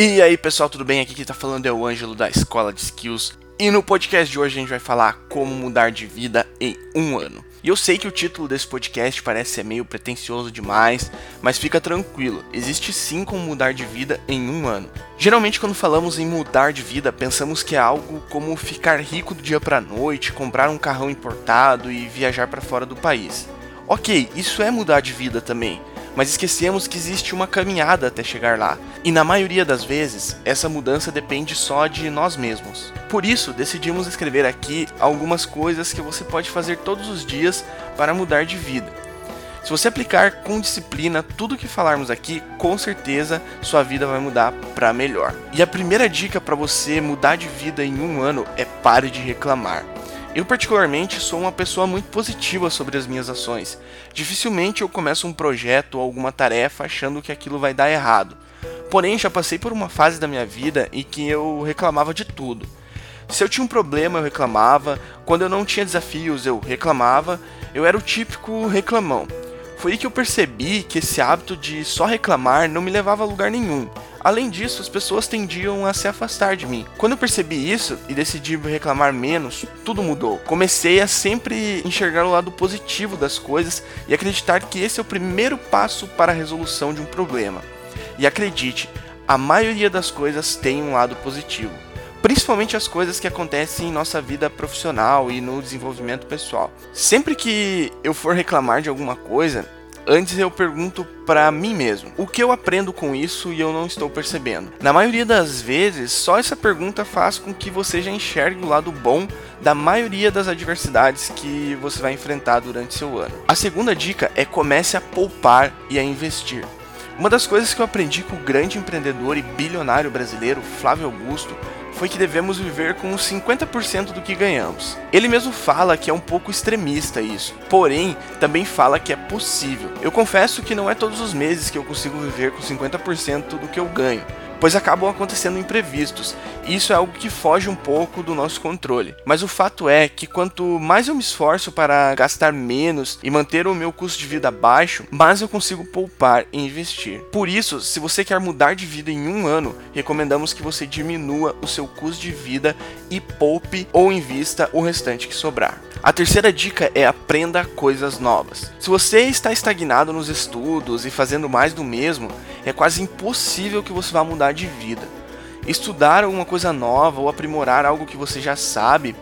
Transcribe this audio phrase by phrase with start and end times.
[0.00, 1.00] E aí pessoal, tudo bem?
[1.00, 4.38] Aqui quem tá falando é o Ângelo da Escola de Skills e no podcast de
[4.38, 7.44] hoje a gente vai falar como mudar de vida em um ano.
[7.64, 11.10] E eu sei que o título desse podcast parece ser meio pretencioso demais,
[11.42, 14.88] mas fica tranquilo, existe sim como mudar de vida em um ano.
[15.18, 19.42] Geralmente quando falamos em mudar de vida, pensamos que é algo como ficar rico do
[19.42, 23.48] dia para noite, comprar um carrão importado e viajar para fora do país.
[23.88, 25.80] Ok, isso é mudar de vida também,
[26.18, 30.68] mas esquecemos que existe uma caminhada até chegar lá, e na maioria das vezes, essa
[30.68, 32.92] mudança depende só de nós mesmos.
[33.08, 37.64] Por isso, decidimos escrever aqui algumas coisas que você pode fazer todos os dias
[37.96, 38.92] para mudar de vida.
[39.62, 44.50] Se você aplicar com disciplina tudo que falarmos aqui, com certeza sua vida vai mudar
[44.74, 45.32] para melhor.
[45.52, 49.20] E a primeira dica para você mudar de vida em um ano é pare de
[49.20, 49.84] reclamar.
[50.34, 53.78] Eu, particularmente, sou uma pessoa muito positiva sobre as minhas ações.
[54.12, 58.36] Dificilmente eu começo um projeto ou alguma tarefa achando que aquilo vai dar errado.
[58.90, 62.66] Porém, já passei por uma fase da minha vida em que eu reclamava de tudo.
[63.28, 64.98] Se eu tinha um problema, eu reclamava.
[65.24, 67.40] Quando eu não tinha desafios, eu reclamava.
[67.74, 69.26] Eu era o típico reclamão.
[69.78, 73.26] Foi aí que eu percebi que esse hábito de só reclamar não me levava a
[73.26, 73.88] lugar nenhum.
[74.20, 76.84] Além disso, as pessoas tendiam a se afastar de mim.
[76.96, 80.38] Quando eu percebi isso e decidi reclamar menos, tudo mudou.
[80.38, 85.06] Comecei a sempre enxergar o lado positivo das coisas e acreditar que esse é o
[85.06, 87.62] primeiro passo para a resolução de um problema.
[88.18, 88.88] E acredite,
[89.26, 91.72] a maioria das coisas tem um lado positivo
[92.22, 96.70] principalmente as coisas que acontecem em nossa vida profissional e no desenvolvimento pessoal.
[96.92, 99.68] Sempre que eu for reclamar de alguma coisa,
[100.10, 103.84] Antes eu pergunto para mim mesmo: o que eu aprendo com isso e eu não
[103.84, 104.72] estou percebendo?
[104.80, 108.90] Na maioria das vezes, só essa pergunta faz com que você já enxergue o lado
[108.90, 109.28] bom
[109.60, 113.34] da maioria das adversidades que você vai enfrentar durante seu ano.
[113.46, 116.64] A segunda dica é comece a poupar e a investir.
[117.18, 121.52] Uma das coisas que eu aprendi com o grande empreendedor e bilionário brasileiro Flávio Augusto
[121.94, 124.96] foi que devemos viver com 50% do que ganhamos.
[125.12, 129.90] Ele mesmo fala que é um pouco extremista isso, porém também fala que é possível.
[130.00, 133.66] Eu confesso que não é todos os meses que eu consigo viver com 50% do
[133.66, 134.24] que eu ganho,
[134.60, 136.34] pois acabam acontecendo imprevistos,
[136.66, 139.14] isso é algo que foge um pouco do nosso controle.
[139.24, 143.66] Mas o fato é que quanto mais eu me esforço para gastar menos e manter
[143.66, 147.20] o meu custo de vida baixo, mais eu consigo poupar e investir.
[147.32, 151.56] Por isso, se você quer mudar de vida em um ano, recomendamos que você diminua
[151.62, 152.76] o seu custo de vida
[153.10, 155.80] e poupe ou invista o restante que sobrar.
[156.02, 158.70] A terceira dica é aprenda coisas novas.
[158.78, 162.30] Se você está estagnado nos estudos e fazendo mais do mesmo,
[162.68, 165.02] é quase impossível que você vá mudar de vida.
[165.66, 169.16] Estudar alguma coisa nova ou aprimorar algo que você já sabe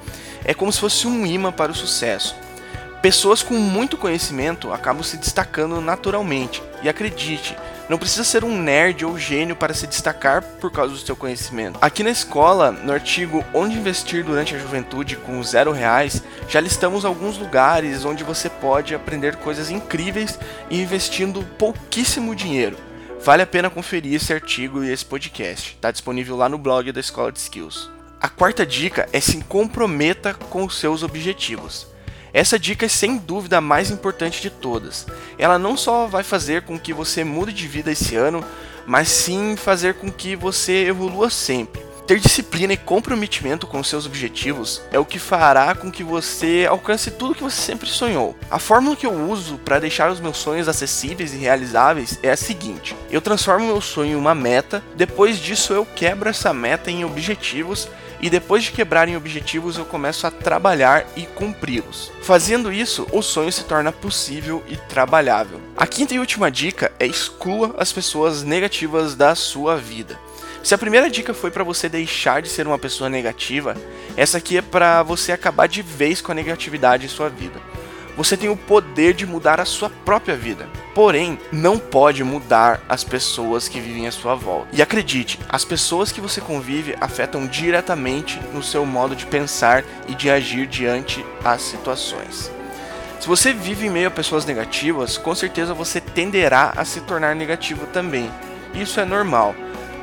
[0.45, 2.35] é como se fosse um imã para o sucesso.
[3.01, 7.57] Pessoas com muito conhecimento acabam se destacando naturalmente, e acredite,
[7.89, 11.79] não precisa ser um nerd ou gênio para se destacar por causa do seu conhecimento.
[11.81, 17.05] Aqui na escola, no artigo Onde Investir Durante a Juventude com Zero Reais, já listamos
[17.05, 20.37] alguns lugares onde você pode aprender coisas incríveis
[20.69, 22.77] investindo pouquíssimo dinheiro.
[23.23, 25.75] Vale a pena conferir esse artigo e esse podcast.
[25.75, 27.91] Está disponível lá no blog da Escola de Skills.
[28.21, 31.87] A quarta dica é se comprometa com os seus objetivos.
[32.33, 35.07] Essa dica é sem dúvida a mais importante de todas.
[35.39, 38.45] Ela não só vai fazer com que você mude de vida esse ano,
[38.87, 41.86] mas sim fazer com que você evolua sempre.
[42.07, 47.11] Ter disciplina e comprometimento com seus objetivos é o que fará com que você alcance
[47.11, 48.37] tudo que você sempre sonhou.
[48.49, 52.37] A fórmula que eu uso para deixar os meus sonhos acessíveis e realizáveis é a
[52.37, 57.05] seguinte: eu transformo meu sonho em uma meta, depois disso eu quebro essa meta em
[57.05, 57.89] objetivos
[58.21, 62.13] e depois de quebrar em objetivos eu começo a trabalhar e cumpri-los.
[62.23, 65.61] Fazendo isso, o sonho se torna possível e trabalhável.
[65.77, 70.17] A quinta e última dica é exclua as pessoas negativas da sua vida.
[70.67, 73.77] Se a primeira dica foi para você deixar de ser uma pessoa negativa,
[74.17, 77.61] essa aqui é para você acabar de vez com a negatividade em sua vida.
[78.17, 80.69] Você tem o poder de mudar a sua própria vida.
[80.93, 84.67] Porém, não pode mudar as pessoas que vivem à sua volta.
[84.73, 90.17] E acredite, as pessoas que você convive afetam diretamente no seu modo de pensar e
[90.17, 92.51] de agir diante as situações.
[93.21, 97.37] Se você vive em meio a pessoas negativas, com certeza você tenderá a se tornar
[97.37, 98.29] negativo também.
[98.75, 99.55] Isso é normal.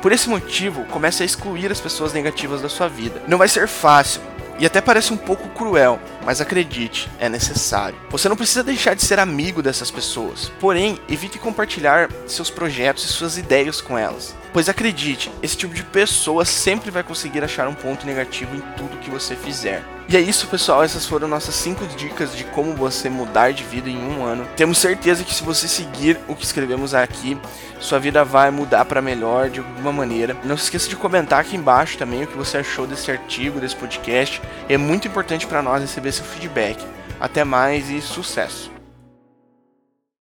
[0.04, 3.22] Por esse motivo, comece a excluir as pessoas negativas da sua vida.
[3.26, 4.20] Não vai ser fácil,
[4.58, 7.98] e até parece um pouco cruel, mas acredite, é necessário.
[8.10, 13.08] Você não precisa deixar de ser amigo dessas pessoas, porém, evite compartilhar seus projetos e
[13.08, 14.36] suas ideias com elas.
[14.52, 18.98] Pois acredite, esse tipo de pessoa sempre vai conseguir achar um ponto negativo em tudo
[18.98, 19.82] que você fizer.
[20.08, 20.82] E é isso, pessoal.
[20.82, 24.46] Essas foram nossas 5 dicas de como você mudar de vida em um ano.
[24.56, 27.38] Temos certeza que se você seguir o que escrevemos aqui,
[27.80, 30.36] sua vida vai mudar para melhor de alguma maneira.
[30.44, 33.76] Não se esqueça de comentar aqui embaixo também o que você achou desse artigo, desse
[33.76, 34.42] podcast.
[34.68, 36.84] É muito importante para nós receber seu feedback.
[37.18, 38.73] Até mais e sucesso!